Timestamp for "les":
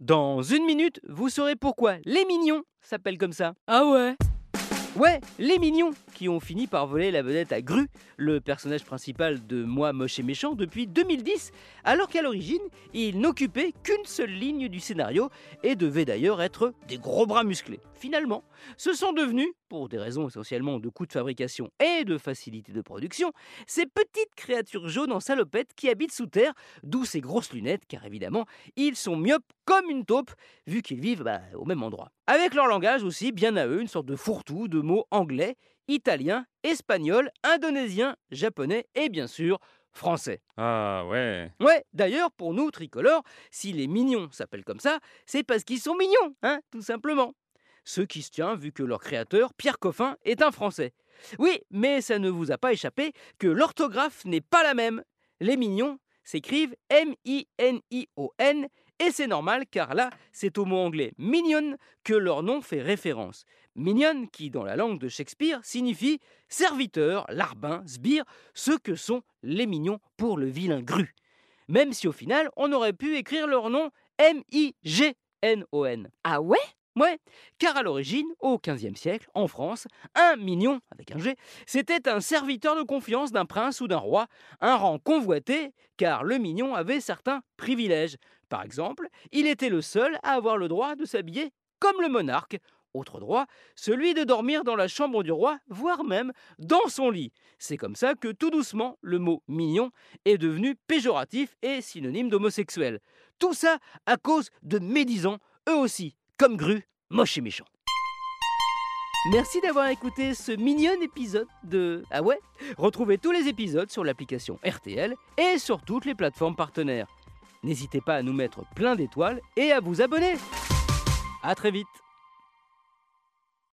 2.04-2.26, 5.38-5.58, 43.72-43.86, 55.40-55.56, 69.42-69.66, 113.32-113.48, 116.04-116.14